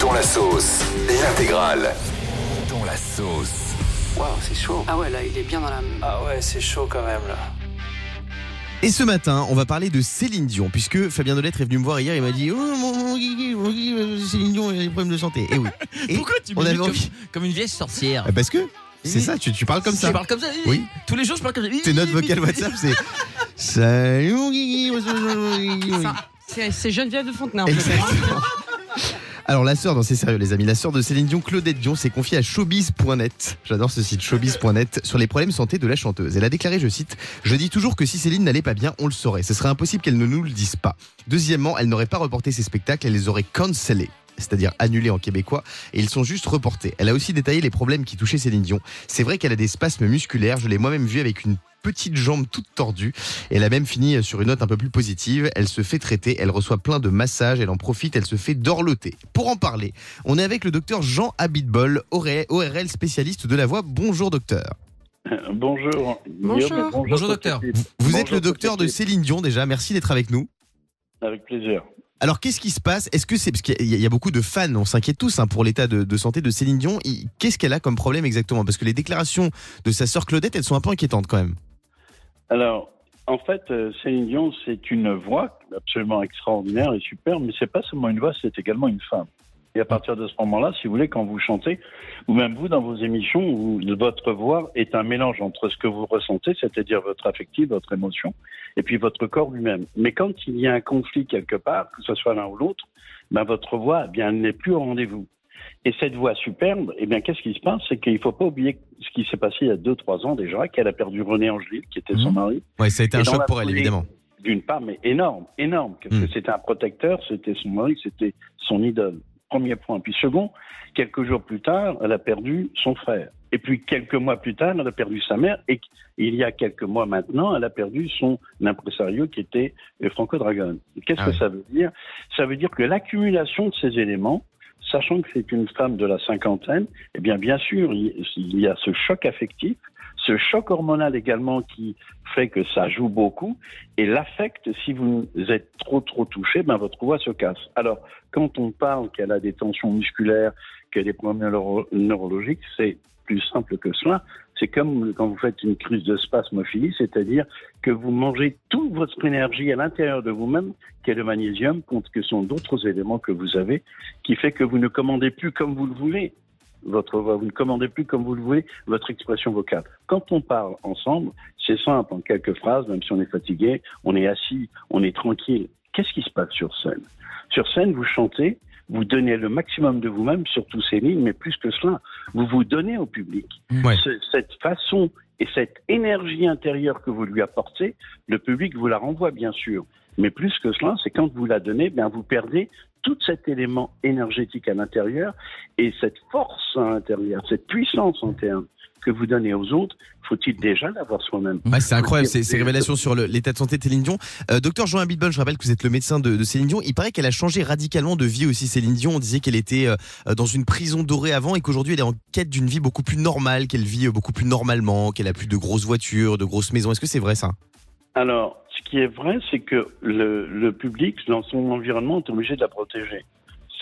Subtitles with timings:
[0.00, 1.94] Dans la sauce, l'intégrale.
[2.68, 3.74] Dans la sauce.
[4.16, 4.84] Waouh, c'est chaud.
[4.88, 5.80] Ah ouais, là, il est bien dans la.
[6.02, 7.36] Ah ouais, c'est chaud quand même là.
[8.82, 11.84] Et ce matin, on va parler de Céline Dion, puisque Fabien Delettre est venu me
[11.84, 14.80] voir hier, il m'a dit Oh mon, mon Guigui, mon Guigui, euh, Céline Dion, il
[14.80, 15.46] a des problèmes de santé.
[15.52, 15.68] Et oui.
[16.08, 18.58] Et Pourquoi tu on me avait comme, envie- comme une vieille sorcière Ah, Parce que
[19.04, 20.08] c'est ça, tu, tu parles comme ça.
[20.08, 20.82] Je parle comme ça Oui.
[21.06, 21.70] Tous les jours, je parle comme ça.
[21.84, 22.94] Tes notes vocales WhatsApp, c'est
[23.56, 25.92] Salut mon Guigui, mon Guigui.
[26.48, 27.64] C'est Geneviève de Fontenay.
[29.46, 31.94] Alors la sœur, non c'est sérieux les amis, la sœur de Céline Dion, Claudette Dion,
[31.94, 33.56] s'est confiée à showbiz.net.
[33.64, 36.36] J'adore ce site showbiz.net sur les problèmes santé de la chanteuse.
[36.36, 39.06] Elle a déclaré, je cite, je dis toujours que si Céline n'allait pas bien, on
[39.06, 39.42] le saurait.
[39.42, 40.96] Ce serait impossible qu'elle ne nous le dise pas.
[41.28, 45.64] Deuxièmement, elle n'aurait pas reporté ses spectacles, elle les aurait cancellés c'est-à-dire annulés en québécois,
[45.92, 46.94] et ils sont juste reportés.
[46.98, 48.80] Elle a aussi détaillé les problèmes qui touchaient Céline Dion.
[49.06, 52.46] C'est vrai qu'elle a des spasmes musculaires, je l'ai moi-même vue avec une petite jambe
[52.50, 53.12] toute tordue.
[53.50, 55.50] Et elle a même fini sur une note un peu plus positive.
[55.54, 58.54] Elle se fait traiter, elle reçoit plein de massages, elle en profite, elle se fait
[58.54, 59.14] dorloter.
[59.32, 59.92] Pour en parler,
[60.24, 63.82] on est avec le docteur Jean Abitbol, ORL spécialiste de la voix.
[63.84, 64.74] Bonjour docteur.
[65.52, 66.22] Bonjour.
[66.28, 66.78] Bonjour.
[66.78, 67.60] Et Bonjour, docteur.
[67.60, 68.86] Vous, êtes Bonjour, le docteur de.
[68.86, 70.48] Céline Dion déjà, merci d'être avec nous.
[71.20, 71.82] Avec plaisir.
[72.20, 73.08] Alors qu'est-ce qui se passe?
[73.12, 75.62] Est-ce que c'est parce qu'il y, a- beaucoup de fans, on s'inquiète tous hein, pour
[75.62, 76.98] l'état de, santé de Céline Dion.
[77.38, 78.64] Qu'est-ce qu'elle a comme problème exactement?
[78.64, 79.50] Parce que les déclarations
[79.84, 81.54] de sa sœur Claudette, elles sont un peu inquiétantes quand même.
[82.48, 82.90] Alors,
[83.28, 87.82] en fait, euh, Céline Dion, c'est une voix absolument extraordinaire et super, mais c'est pas
[87.82, 89.26] seulement une voix, c'est également une femme.
[89.74, 91.78] Et à partir de ce moment-là, si vous voulez, quand vous chantez,
[92.26, 95.86] ou même vous dans vos émissions, vous- votre voix est un mélange entre ce que
[95.86, 98.34] vous ressentez, c'est-à-dire votre affectif, votre émotion,
[98.76, 99.86] et puis votre corps lui-même.
[99.96, 102.84] Mais quand il y a un conflit quelque part, que ce soit l'un ou l'autre,
[103.30, 105.26] ben votre voix, eh bien, elle n'est plus au rendez-vous.
[105.84, 107.82] Et cette voix superbe, eh bien, qu'est-ce qui se passe?
[107.88, 110.24] C'est qu'il ne faut pas oublier ce qui s'est passé il y a deux, trois
[110.26, 112.34] ans déjà, qu'elle a perdu René Angélil, qui était son Mhm.
[112.34, 114.04] mari, Ouais, ça a été un choc pour elle évidemment.
[114.40, 118.82] d'une part, mais énorme, énorme, parce que c'était un protecteur, c'était son mari, c'était son
[118.82, 119.18] idole.
[119.48, 120.00] Premier point.
[120.00, 120.50] Puis second,
[120.94, 123.28] quelques jours plus tard, elle a perdu son frère.
[123.52, 125.58] Et puis quelques mois plus tard, elle a perdu sa mère.
[125.68, 125.80] Et
[126.18, 130.36] il y a quelques mois maintenant, elle a perdu son impresario qui était euh, Franco
[130.38, 130.78] Dragon.
[131.06, 131.90] Qu'est-ce Ah que ça veut dire?
[132.36, 134.44] Ça veut dire que l'accumulation de ces éléments,
[134.90, 138.74] sachant que c'est une femme de la cinquantaine, eh bien bien sûr, il y a
[138.76, 139.76] ce choc affectif,
[140.28, 141.96] ce choc hormonal également qui
[142.34, 143.56] fait que ça joue beaucoup,
[143.96, 147.58] et l'affect, si vous êtes trop trop touché, ben votre voix se casse.
[147.76, 147.98] Alors,
[148.30, 150.52] quand on parle qu'elle a des tensions musculaires,
[150.90, 154.22] qu'elle a des problèmes neuro- neurologiques, c'est plus simple que cela.
[154.58, 157.46] C'est comme quand vous faites une crise de spasmophilie, c'est-à-dire
[157.80, 160.72] que vous mangez toute votre énergie à l'intérieur de vous-même,
[161.04, 163.82] qui est le magnésium, contre que sont d'autres éléments que vous avez,
[164.24, 166.34] qui fait que vous ne commandez plus comme vous le voulez
[166.84, 169.84] votre voix, vous ne commandez plus comme vous le voulez votre expression vocale.
[170.06, 171.32] Quand on parle ensemble,
[171.66, 175.14] c'est simple, en quelques phrases, même si on est fatigué, on est assis, on est
[175.14, 175.68] tranquille.
[175.92, 177.02] Qu'est-ce qui se passe sur scène?
[177.50, 181.32] Sur scène, vous chantez, vous donnez le maximum de vous-même sur tous ces lignes, mais
[181.32, 182.00] plus que cela,
[182.34, 183.46] vous vous donnez au public.
[183.84, 183.96] Ouais.
[183.96, 187.94] Ce- cette façon et cette énergie intérieure que vous lui apportez,
[188.26, 189.84] le public vous la renvoie bien sûr.
[190.18, 192.68] Mais plus que cela, c'est quand vous la donnez, bien vous perdez
[193.02, 195.32] tout cet élément énergétique à l'intérieur
[195.78, 198.66] et cette force à l'intérieur, cette puissance interne
[199.00, 199.96] que vous donnez aux autres,
[200.28, 201.60] faut-il déjà l'avoir soi-même?
[201.64, 204.18] Ouais, c'est incroyable ces, révélations sur l'état de santé de Céline Dion.
[204.50, 206.80] Euh, docteur Jean Abitbol, je rappelle que vous êtes le médecin de, de Céline Dion.
[206.82, 209.12] Il paraît qu'elle a changé radicalement de vie aussi, Céline Dion.
[209.14, 212.14] On disait qu'elle était euh, dans une prison dorée avant et qu'aujourd'hui elle est en
[212.32, 215.56] quête d'une vie beaucoup plus normale, qu'elle vit beaucoup plus normalement, qu'elle a plus de
[215.56, 216.90] grosses voitures, de grosses maisons.
[216.90, 217.52] Est-ce que c'est vrai ça?
[218.14, 222.60] Alors, qui est vrai, c'est que le, le public, dans son environnement, est obligé de
[222.60, 223.24] la protéger.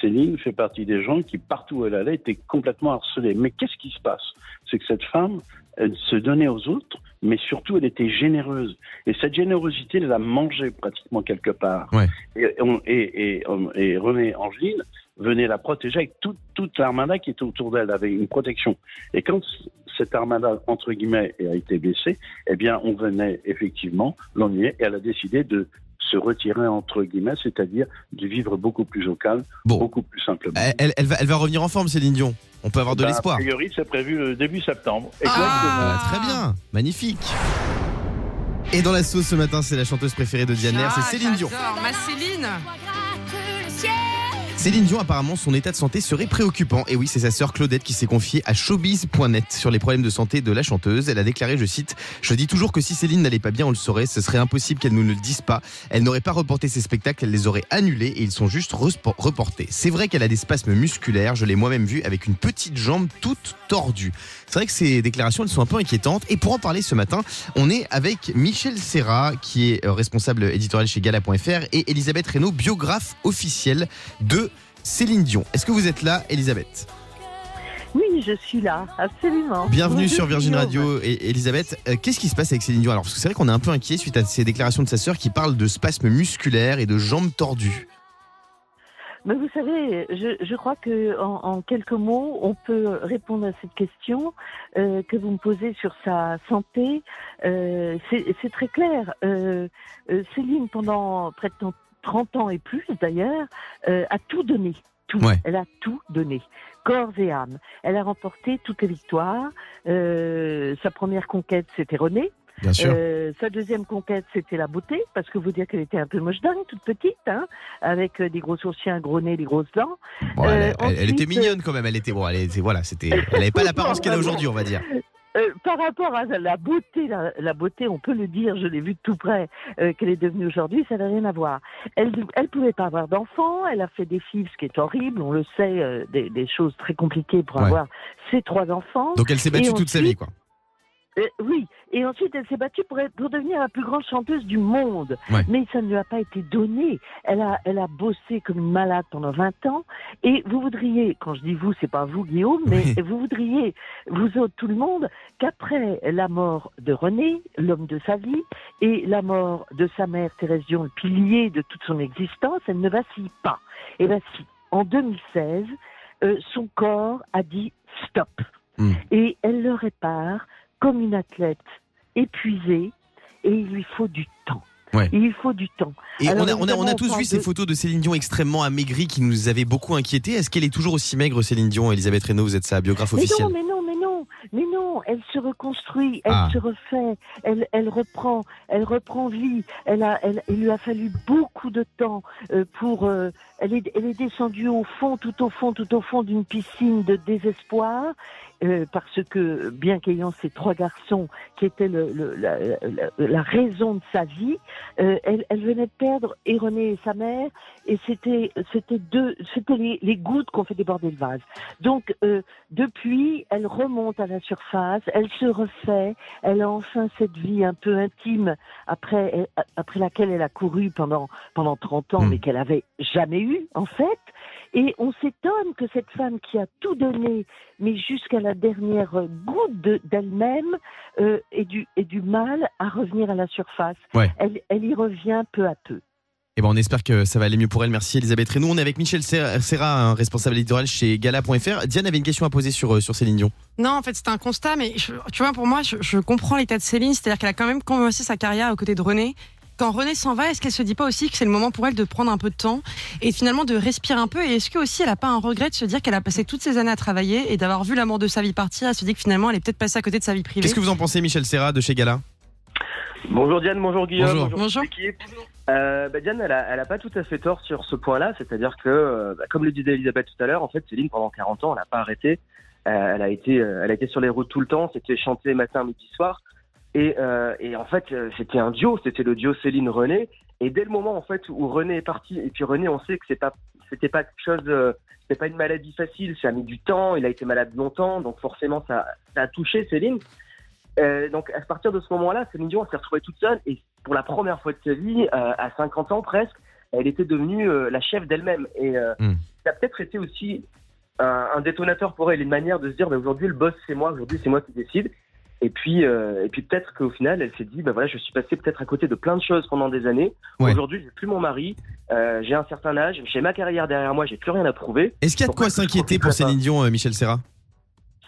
[0.00, 3.34] Céline fait partie des gens qui, partout où elle allait, étaient complètement harcelés.
[3.34, 4.22] Mais qu'est-ce qui se passe?
[4.71, 5.41] C'est que cette femme,
[5.77, 8.77] elle se donnait aux autres, mais surtout, elle était généreuse.
[9.06, 11.88] Et cette générosité, elle la mangeait pratiquement quelque part.
[11.93, 12.06] Ouais.
[12.34, 13.44] Et, on- et, et,
[13.75, 14.83] et René Angeline
[15.19, 18.77] venait la protéger avec toute, toute l'armada qui était autour d'elle, avait une protection.
[19.15, 19.41] Et quand
[19.97, 24.94] cette armada, entre guillemets, a été blessée, eh bien, on venait effectivement l'ennuyer et elle
[24.94, 25.69] a décidé de
[26.10, 29.78] se retirer, entre guillemets, c'est-à-dire de vivre beaucoup plus au calme, Bon.
[29.78, 30.55] beaucoup plus simplement.
[30.56, 32.35] elle, elle- elle va, elle va revenir en forme, Céline Dion.
[32.62, 33.37] On peut avoir de Ben, l'espoir.
[33.37, 35.11] A priori, c'est prévu le début septembre.
[35.26, 37.19] Ah, très bien, magnifique.
[38.73, 41.11] Et dans la sauce ce matin, c'est la chanteuse préférée de Diane Lair, c'est Ah,
[41.11, 41.49] Céline Dion.
[41.50, 42.46] j'adore, Ma Céline.
[44.67, 46.83] Céline Dion, apparemment, son état de santé serait préoccupant.
[46.89, 50.11] Et oui, c'est sa sœur Claudette qui s'est confiée à showbiz.net sur les problèmes de
[50.11, 51.09] santé de la chanteuse.
[51.09, 53.71] Elle a déclaré, je cite, Je dis toujours que si Céline n'allait pas bien, on
[53.71, 54.07] le saurait.
[54.07, 55.63] Ce serait impossible qu'elle nous ne le dise pas.
[55.89, 59.69] Elle n'aurait pas reporté ses spectacles, elle les aurait annulés et ils sont juste reportés.
[59.71, 61.37] C'est vrai qu'elle a des spasmes musculaires.
[61.37, 64.11] Je l'ai moi-même vue avec une petite jambe toute tordue.
[64.46, 66.22] C'est vrai que ces déclarations, elles sont un peu inquiétantes.
[66.28, 67.22] Et pour en parler ce matin,
[67.56, 72.52] on est avec Michel Serra, qui est euh, responsable éditorial chez Gala.fr, et Elisabeth Reynaud,
[72.52, 73.88] biographe officielle
[74.20, 74.50] de
[74.82, 75.44] Céline Dion.
[75.52, 76.87] Est-ce que vous êtes là, Elisabeth?
[77.94, 79.66] Oui, je suis là, absolument.
[79.69, 80.54] Bienvenue sur Virgin.
[80.54, 81.00] Radio.
[81.02, 82.93] Et Elisabeth, euh, qu'est-ce qui se passe avec Céline Dion?
[82.93, 85.16] Alors, c'est vrai qu'on est un peu inquiet suite à ces déclarations de sa sœur
[85.16, 87.88] qui parle de spasmes musculaires et de jambes tordues.
[89.26, 93.50] Mais vous savez, je, je crois que en, en quelques mots, on peut répondre à
[93.61, 94.32] cette question
[94.78, 97.02] euh, que vous me posez sur sa santé.
[97.44, 99.12] Euh, c'est très clair.
[99.25, 99.69] Euh,
[100.11, 101.55] euh, Céline, pendant près de
[102.02, 103.46] 30 ans et plus d'ailleurs,
[103.88, 104.75] euh, a tout donné.
[105.08, 105.25] Tout.
[105.25, 105.40] Ouais.
[105.44, 106.40] Elle a tout donné,
[106.84, 107.58] corps et âme.
[107.82, 109.50] Elle a remporté toutes les victoires.
[109.88, 112.32] Euh, sa première conquête, c'était René.
[112.62, 112.93] Bien sûr.
[112.94, 116.19] Euh, sa deuxième conquête, c'était la beauté, parce que vous dire qu'elle était un peu
[116.20, 117.47] moche dingue, toute petite, hein,
[117.82, 119.99] avec euh, des gros sourcils, un gros nez, des grosses dents.
[120.37, 121.87] Bon, elle, euh, elle- était mignonne quand même.
[121.87, 122.26] Elle était bon.
[122.29, 122.82] Elle était voilà.
[122.82, 123.11] C'était.
[123.32, 124.81] Elle avait pas l'apparence qu'elle a aujourd'hui, on va dire.
[125.37, 128.81] Euh, par rapport à la beauté, la, la beauté, on peut le dire, je l'ai
[128.81, 131.61] vu de tout près, euh, qu'elle est devenue aujourd'hui, ça n'a rien à voir.
[131.94, 135.20] Elle elle pouvait pas avoir d'enfants, elle a fait des filles, ce qui est horrible,
[135.20, 137.67] on le sait, euh, des, des choses très compliquées pour Ouais.
[137.67, 137.87] avoir
[138.31, 139.12] ses trois enfants.
[139.19, 140.29] Donc elle s'est battue toute sa vie, quoi.
[141.19, 144.45] Euh, oui, et ensuite elle s'est battue pour, être- pour devenir la plus grande chanteuse
[144.45, 145.17] du monde.
[145.31, 145.41] Ouais.
[145.49, 146.99] Mais ça ne lui a pas été donné.
[147.25, 149.85] Elle a, elle a bossé comme une malade pendant 20 ans.
[150.23, 153.03] Et vous voudriez, quand je dis vous, c'est pas vous Guillaume, mais Oui.
[153.03, 153.75] vous voudriez,
[154.09, 155.09] vous autres, tout le monde,
[155.39, 158.43] qu'après la mort de René, l'homme de sa vie,
[158.83, 162.81] et la mort de sa mère Thérèse Dion, le pilier de toute son existence, elle
[162.81, 163.59] ne vacille pas.
[163.99, 165.65] Et bien si, en 2016,
[166.25, 167.73] euh, son corps a dit
[168.07, 168.29] stop.
[168.79, 168.93] Hmm.
[169.11, 170.47] Et elle le répare
[170.81, 171.58] comme une athlète
[172.14, 172.93] épuisée
[173.44, 174.62] et il lui faut du temps.
[174.93, 175.08] Ouais.
[175.12, 175.93] Il lui faut du temps.
[176.20, 178.00] Et Alors, on a, on a, on a évidemment, tous vu ces photos de Céline
[178.00, 180.32] Dion extrêmement amaigrie qui nous avaient beaucoup inquiétés.
[180.32, 183.19] Est-ce qu'elle est toujours aussi maigre, Céline Dion Elisabeth Reynaud, vous êtes sa biographe Mais
[183.25, 186.49] officielle non, mais non, mais non, mais non, elle se reconstruit, elle Ah.
[186.52, 189.64] se refait, elle, elle reprend, elle reprend vie.
[189.84, 192.22] Elle a, elle, il lui a fallu beaucoup de temps
[192.52, 193.05] euh, pour.
[193.05, 196.44] euh, elle est, elle est descendue au fond, tout au fond, tout au fond d'une
[196.44, 198.05] piscine de désespoir.
[198.64, 203.43] Euh, parce que, bien qu'ayant ces trois garçons qui étaient le, le- la, la- la
[203.43, 204.56] raison de sa vie,
[205.00, 207.49] euh, elle, elle venait de perdre et René et sa mère,
[207.87, 211.41] et c'était, c'était deux, c'était les, les gouttes qu'on fait déborder le vase.
[211.81, 217.37] Donc, euh, depuis, elle remonte à la surface, elle se refait, elle a enfin cette
[217.37, 218.56] vie un peu intime
[218.87, 222.29] après, après laquelle elle a couru pendant, pendant 30 ans, Mm.
[222.31, 224.19] mais qu'elle avait jamais eu, en fait.
[224.78, 227.46] Et on s'étonne que cette femme qui a tout donné,
[227.81, 229.11] mais jusqu'à la dernière
[229.46, 230.76] goutte de- d'elle-même,
[231.19, 233.96] euh, ait, du, ait du mal à revenir à la surface.
[234.14, 234.31] Ouais.
[234.38, 236.00] Elle, elle y revient peu à peu.
[236.58, 237.90] Eh ben, on espère que ça va aller mieux pour elle.
[237.90, 238.69] Merci Elisabeth Reynaud.
[238.70, 241.87] On est avec Michel Serra, responsable éditorial chez Gala.fr.
[241.87, 243.50] Diane avait une question à poser sur, euh, sur Céline Dion.
[243.79, 246.56] Non, en fait, c'était un constat, mais je- tu vois, pour moi, je, je comprends
[246.56, 249.34] l'état de Céline, c'est-à-dire qu'elle a quand même commencé sa carrière aux côtés de René.
[249.78, 251.87] Quand René s'en va, est-ce qu'elle se dit pas aussi que c'est le moment pour
[251.87, 252.81] elle de prendre un peu de temps
[253.20, 255.69] et finalement de respirer un peu Et est-ce que aussi elle a pas un regret
[255.69, 258.19] de se dire qu'elle a passé toutes ces années à travailler et d'avoir vu l'amour
[258.19, 260.19] de sa vie partir, elle se dit que finalement elle est peut-être passée à côté
[260.19, 260.62] de sa vie privée?
[260.62, 262.20] Qu'est-ce que vous en pensez, Michel Serra, de chez Gala?
[263.28, 264.58] Bonjour Diane, bonjour Guillaume, Bonjour.
[264.58, 264.82] bonjour.
[265.69, 268.32] Euh, bah Diane, elle a, elle a pas tout à fait tort sur ce point-là,
[268.38, 271.29] c'est-à-dire que, euh, bah, comme le disait Elisabeth tout à l'heure, en fait, Céline, pendant
[271.29, 272.38] 40 ans, elle n'a pas arrêté.
[272.87, 274.90] Euh, elle a été, euh, elle a été sur les routes tout le temps.
[274.93, 276.40] C'était chanter matin, midi, soir.
[276.96, 278.98] Et, euh, et en fait, euh, c'était un duo.
[279.04, 280.31] C'était le duo Céline-René.
[280.60, 283.19] Et dès le moment en fait où René est parti, et puis René, on sait
[283.19, 283.52] que c'est pas,
[283.90, 286.34] c'était pas quelque chose, euh, c'était pas une maladie facile.
[286.41, 287.15] Ça a mis du temps.
[287.15, 290.19] Il a été malade longtemps, donc forcément ça, ça a touché Céline.
[290.98, 294.15] Euh, donc à partir de ce moment-là, Céline Dion s'est retrouvée toute seule et pour
[294.15, 296.56] la première fois de sa vie, à 50 ans presque,
[296.93, 298.67] elle était devenue la chef d'elle-même.
[298.76, 299.34] Et Hmm.
[299.65, 300.65] ça a peut-être été aussi
[301.19, 303.96] un, un détonateur pour elle, une manière de se dire bah, aujourd'hui le boss c'est
[303.96, 305.10] moi, aujourd'hui c'est moi qui décide.
[305.63, 308.32] Et puis, euh, et puis peut-être qu'au final, elle s'est dit, bah voilà, je suis
[308.32, 310.32] passée peut-être à côté de plein de choses pendant des années.
[310.60, 310.72] Ouais.
[310.72, 311.77] Aujourd'hui, j'ai plus mon mari,
[312.10, 315.15] euh, j'ai un certain âge, j'ai ma carrière derrière moi, j'ai plus rien à prouver.
[315.22, 317.41] Est-ce qu'il y a de quoi s'inquiéter pour Céline Dion, euh, Michel Serra?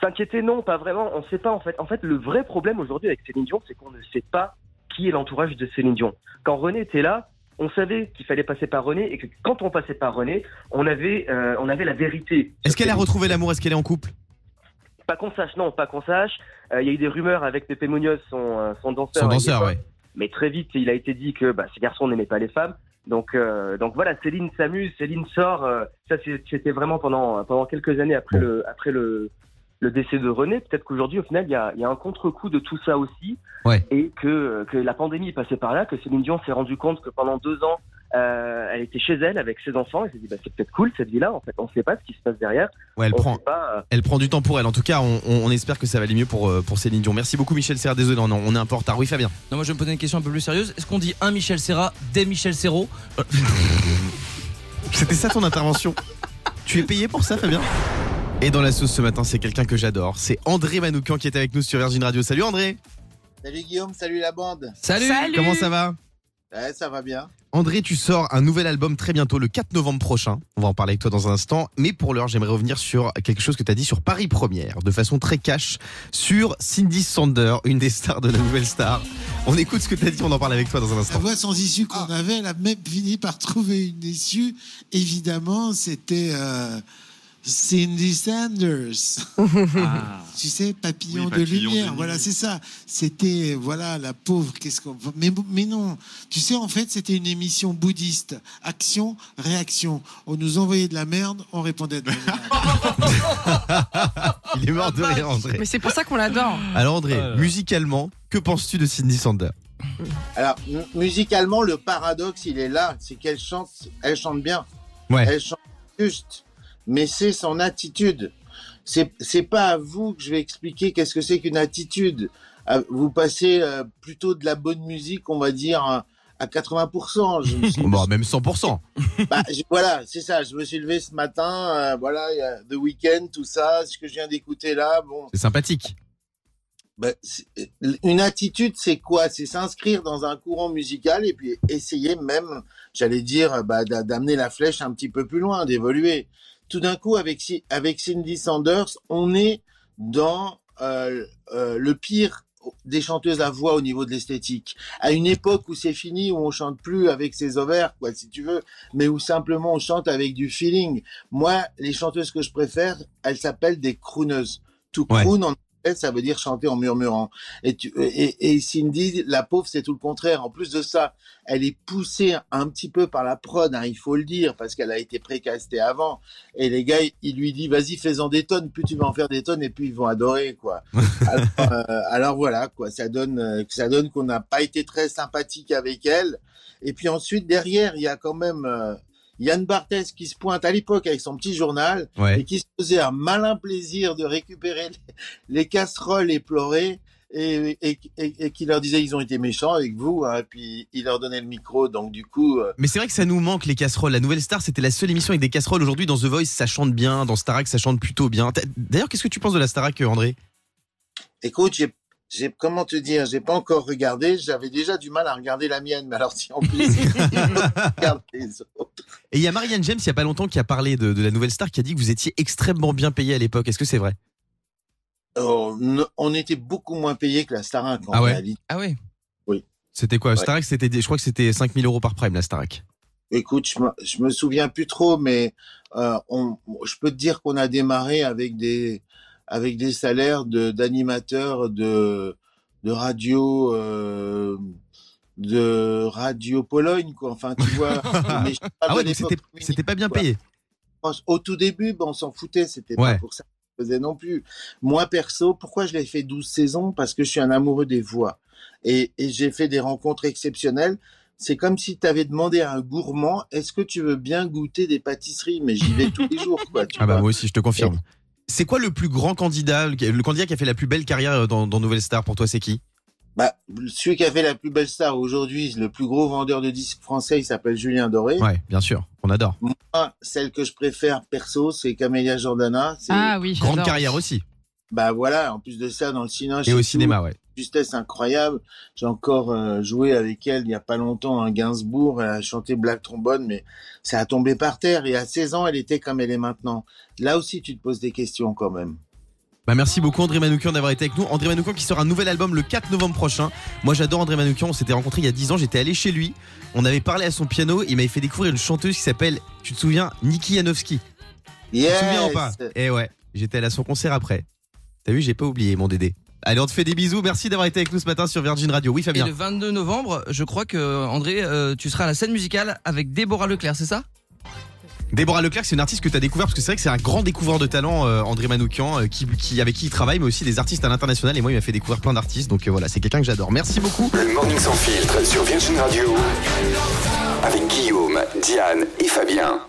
[0.00, 1.10] S'inquiéter, non, pas vraiment.
[1.14, 1.74] On ne sait pas en fait.
[1.78, 4.54] En fait, le vrai problème aujourd'hui avec Céline Dion, c'est qu'on ne sait pas
[4.96, 6.14] qui est l'entourage de Céline Dion.
[6.44, 9.70] Quand René était là, on savait qu'il fallait passer par René et que quand on
[9.70, 12.52] passait par René, on avait, euh, on avait la vérité.
[12.64, 13.50] Est-ce qu'elle a retrouvé l'amour?
[13.50, 14.10] Est-ce qu'elle est en couple?
[15.08, 16.38] Pas qu'on sache, non, pas qu'on sache.
[16.72, 19.22] Euh, Il y a eu des rumeurs avec Pepe Munoz, son, euh, son danseur.
[19.22, 19.78] Son une danseur, ouais.
[20.14, 22.74] Mais très vite, il a été dit que bah, ces garçons n'aimaient pas les femmes.
[23.06, 25.64] Donc, euh, donc voilà, Céline s'amuse, Céline sort.
[25.64, 26.16] euh, ça,
[26.50, 29.30] c'était vraiment pendant pendant quelques années après le après le
[29.80, 30.60] le décès de René.
[30.60, 33.38] Peut-être qu'aujourd'hui, au final, il y a, y a un contre-coup de tout ça aussi,
[33.64, 33.82] Ouais.
[33.90, 37.00] et que que la pandémie est passée par là, que Céline Dion s'est rendu compte
[37.00, 37.78] que pendant deux ans,
[38.14, 40.90] euh, elle était chez elle avec ses enfants, et s'est dit bah c'est peut-être cool
[40.96, 41.32] cette vie-là.
[41.32, 42.68] En fait, on sait pas ce qui se passe derrière.
[42.96, 43.76] Ouais, elle on prend, pas.
[43.76, 44.66] euh, elle prend du temps pour elle.
[44.66, 47.12] En tout cas, on, espère que ça va aller mieux pour, euh, pour Céline Dion.
[47.12, 47.94] Merci beaucoup, Michel Serra.
[47.94, 48.98] Désolé, non, non, on est un peu en retard.
[48.98, 49.30] Oui, Fabien.
[49.50, 50.74] Non, moi je vais me poser une question un peu plus sérieuse.
[50.76, 52.88] Est-ce qu'on dit un Michel Serra, des Michel Serrault
[54.92, 55.94] C'était ça ton intervention
[56.64, 57.60] Tu es payé pour ça, Fabien?
[58.40, 60.16] Et dans la sauce ce matin, c'est quelqu'un que j'adore.
[60.16, 62.22] C'est André Manoukian qui est avec nous sur Virgin Radio.
[62.22, 62.76] Salut André
[63.44, 64.72] Salut Guillaume, salut la bande.
[64.80, 65.94] Salut, Comment ça va?
[66.54, 67.28] Ouais, ça va bien.
[67.52, 70.38] André, tu sors un nouvel album très bientôt, le 4 novembre prochain.
[70.56, 71.68] On va en parler avec toi dans un instant.
[71.76, 74.78] Mais pour l'heure, j'aimerais revenir sur quelque chose que tu as dit sur Paris Première,
[74.78, 75.76] de façon très cash,
[76.10, 79.02] sur Cindy Sander, une des stars de la nouvelle star.
[79.46, 81.00] On écoute ce que tu as dit, on en parle avec toi dans un La
[81.02, 81.18] instant.
[81.20, 84.54] voix sans issue qu'on avait, elle a même fini par trouver une issue.
[84.92, 86.80] Évidemment, c'était euh,
[87.42, 89.18] Cindy Sanders.
[90.36, 91.94] Tu sais, papillon, Oui, de papillon de lumière.
[91.96, 92.60] Voilà, c'est ça.
[92.86, 94.52] C'était, voilà, la pauvre.
[94.60, 94.96] Qu'est-ce qu'on.
[95.16, 95.98] Mais, mais non.
[96.30, 98.40] Tu sais, en fait, c'était une émission bouddhiste.
[98.62, 100.00] Action, réaction.
[100.28, 102.38] On nous envoyait de la merde, on répondait de la merde.
[104.62, 105.56] Il est mort de rire, André.
[105.58, 106.56] Mais c'est pour ça qu'on l'adore.
[106.76, 109.50] Alors André, musicalement, que penses-tu de Cindy Sander
[110.36, 112.96] Alors, mu- musicalement, le paradoxe, il est là.
[113.00, 113.70] C'est qu'elle chante,
[114.02, 114.64] elle chante bien.
[115.10, 115.24] Ouais.
[115.28, 115.58] Elle chante
[115.98, 116.44] juste.
[116.88, 118.32] Mais c'est son attitude.
[118.84, 122.30] C'est, c'est pas à vous que je vais expliquer qu'est-ce que c'est qu'une attitude.
[122.66, 126.06] À- Vous passez euh, plutôt de la bonne musique, on va dire, à
[126.40, 127.42] à 80%.
[127.44, 128.78] Je me suis- Bon, même 100%.
[129.28, 130.44] Bah, je- voilà, c'est ça.
[130.44, 133.84] Je me suis levé ce matin, euh, voilà, il y a The Weeknd, tout ça,
[133.84, 135.26] ce que je viens d'écouter là, bon.
[135.34, 135.96] C'est sympathique.
[136.96, 137.46] Bah, c'est-
[138.04, 139.28] une attitude, c'est quoi?
[139.28, 144.36] C'est s'inscrire dans un courant musical et puis essayer même, j'allais dire, bah, d'a- d'amener
[144.36, 146.28] la flèche un petit peu plus loin, d'évoluer.
[146.68, 149.62] Tout d'un coup, avec, Ci- avec Cindy Sanders, on est
[149.98, 152.44] dans euh, euh, le pire
[152.84, 154.76] des chanteuses à voix au niveau de l'esthétique.
[155.00, 158.28] À une époque où c'est fini, où on chante plus avec ses ovaires, quoi, si
[158.28, 161.02] tu veux, mais où simplement on chante avec du feeling.
[161.30, 164.60] Moi, les chanteuses que je préfère, elles s'appellent des crooneuses.
[164.92, 165.22] To Ouais.
[165.22, 165.54] croon en
[165.94, 167.30] ça veut dire chanter en murmurant.
[167.62, 170.44] Et, tu, et, et Cindy, la pauvre, c'est tout le contraire.
[170.44, 173.96] En plus de ça, elle est poussée un petit peu par la prod, hein, il
[173.96, 176.20] faut le dire, parce qu'elle a été précastée avant.
[176.54, 178.70] Et les gars, ils lui disent, vas-y, fais-en des tonnes.
[178.70, 180.82] Plus tu vas en faire des tonnes, et plus ils vont adorer, quoi.
[181.26, 182.90] alors, euh, alors voilà, quoi.
[182.90, 186.38] Ça donne, euh, ça donne qu'on n'a pas été très sympathique avec elle.
[186.82, 188.94] Et puis ensuite, derrière, il y a quand même euh,
[189.40, 192.40] Yann Barthès qui se pointe à l'époque avec son petit journal Ouais.
[192.40, 194.88] et qui se faisait un malin plaisir de récupérer
[195.48, 199.74] les, les casseroles éplorées et, et, et, et qui leur disait ils ont été méchants
[199.74, 202.86] avec vous, hein, et puis il leur donnait le micro, donc du coup, euh, Mais
[202.88, 204.12] c'est vrai que ça nous manque les casseroles.
[204.12, 205.82] La nouvelle star, c'était la seule émission avec des casseroles.
[205.82, 207.26] Aujourd'hui, dans The Voice, ça chante bien.
[207.26, 208.50] Dans Starac, ça chante plutôt bien.
[208.78, 210.36] D'ailleurs, qu'est-ce que tu penses de la Starac, André?
[211.42, 211.92] Écoute, j'ai,
[212.28, 215.80] j'ai, comment te dire, j'ai pas encore regardé, j'avais déjà du mal à regarder la
[215.80, 216.86] mienne, mais alors si en plus,
[217.96, 219.04] regarde les autres.
[219.32, 221.12] Et il y a Marianne James, il y a pas longtemps, qui a parlé de,
[221.12, 223.68] de la nouvelle star, qui a dit que vous étiez extrêmement bien payé à l'époque.
[223.68, 224.14] Est-ce que c'est vrai?
[225.36, 228.32] Oh, no- on était beaucoup moins payé que la Starac en Ah ouais?
[228.32, 228.60] réalité.
[228.68, 228.96] Ah ouais?
[229.92, 230.32] C'était quoi?
[230.32, 230.36] Ouais.
[230.36, 232.84] Starac, c'était, des- je crois que c'était 5000 euros par prime, la Starac.
[233.32, 235.54] Écoute, je me, je me souviens plus trop, mais
[235.96, 239.02] euh, on, je peux te dire qu'on a démarré avec des
[239.48, 242.36] avec des salaires d'animateurs de
[242.84, 244.56] de radio euh,
[245.36, 247.32] de radio Pologne quoi.
[247.32, 247.94] Enfin, tu vois.
[248.46, 249.02] je Ah ouais,
[249.60, 250.20] c'était, pas bien quoi.
[250.20, 250.36] payé.
[251.26, 253.14] Au tout début, ben, on s'en foutait, c'était Ouais.
[253.14, 254.44] pas pour ça qu'on faisait non plus.
[254.82, 256.92] Moi, perso, pourquoi je l'ai fait 12 saisons?
[256.92, 258.40] Parce que je suis un amoureux des voix.
[258.84, 260.98] Et, et j'ai fait des rencontres exceptionnelles.
[261.36, 264.88] C'est comme si tu avais demandé à un gourmand, est-ce que tu veux bien goûter
[264.88, 265.60] des pâtisseries?
[265.62, 266.84] Mais j'y vais tous les jours, quoi.
[266.84, 267.20] Tu Ah bah vois.
[267.22, 268.00] moi aussi, je te confirme.
[268.50, 271.46] C'est quoi le plus grand candidat, le candidat qui a fait la plus belle carrière
[271.46, 272.80] dans, dans Nouvelle Star pour toi, c'est qui?
[273.36, 273.52] Bah,
[273.88, 277.00] celui qui a fait la plus belle star aujourd'hui, le plus gros vendeur de disques
[277.02, 278.36] français, il s'appelle Julien Doré.
[278.40, 279.56] Ouais, bien sûr, on adore.
[279.60, 279.76] Moi,
[280.22, 282.96] celle que je préfère perso, c'est Camélia Jordana.
[282.98, 284.42] C'est- Ah oui, Grande carrière aussi.
[284.90, 286.62] Bah voilà, en plus de ça, dans le cinéma.
[286.66, 287.34] Et au cinéma, ouais.
[287.56, 288.60] Justesse incroyable.
[288.94, 292.22] J'ai encore euh, joué avec elle il y a pas longtemps à Gainsbourg.
[292.22, 293.64] Elle a chanté Black Trombone, mais
[294.02, 295.06] ça a tombé par terre.
[295.06, 296.84] Et à 16 ans, elle était comme elle est maintenant.
[297.18, 298.96] Là aussi, tu te poses des questions quand même.
[299.68, 301.24] Bah merci beaucoup André Manoukian d'avoir été avec nous.
[301.24, 303.50] André Manoukian qui sort un nouvel album le 4 novembre prochain.
[303.84, 306.10] Moi j'adore André Manoukian, on s'était rencontrés il y a 10 ans, j'étais allé chez
[306.10, 306.32] lui,
[306.74, 309.74] on avait parlé à son piano, il m'avait fait découvrir une chanteuse qui s'appelle, tu
[309.74, 311.00] te souviens, Niki Janowski.
[311.70, 312.52] Tu te souviens ou pas?
[312.58, 314.46] Yes Eh ouais, j'étais allé à son concert après.
[315.08, 316.14] T'as vu, j'ai pas oublié mon Dédé.
[316.42, 317.22] Allez, on te fait des bisous.
[317.22, 318.92] Merci d'avoir été avec nous ce matin sur Virgin Radio.
[318.92, 319.24] Oui, Et Fabien.
[319.24, 323.14] le 22 novembre, je crois que André, euh, tu seras à la scène musicale avec
[323.14, 324.02] Déborah Leclerc, c'est ça?
[325.14, 326.90] Déborah Leclerc, c'est une artiste que tu as découvert parce que c'est vrai que c'est
[326.90, 330.18] un grand découvreur de talent, euh, André Manoukian, euh, qui, qui, avec qui il travaille,
[330.18, 331.38] mais aussi des artistes à l'international.
[331.38, 332.50] Et moi, il m'a fait découvrir plein d'artistes.
[332.50, 333.50] Donc euh, voilà, c'est quelqu'un que j'adore.
[333.50, 334.10] Merci beaucoup.
[334.12, 336.14] Le Morning Sans Filtre sur Virgin Radio.
[337.44, 339.60] Avec Guillaume, Diane et Fabien.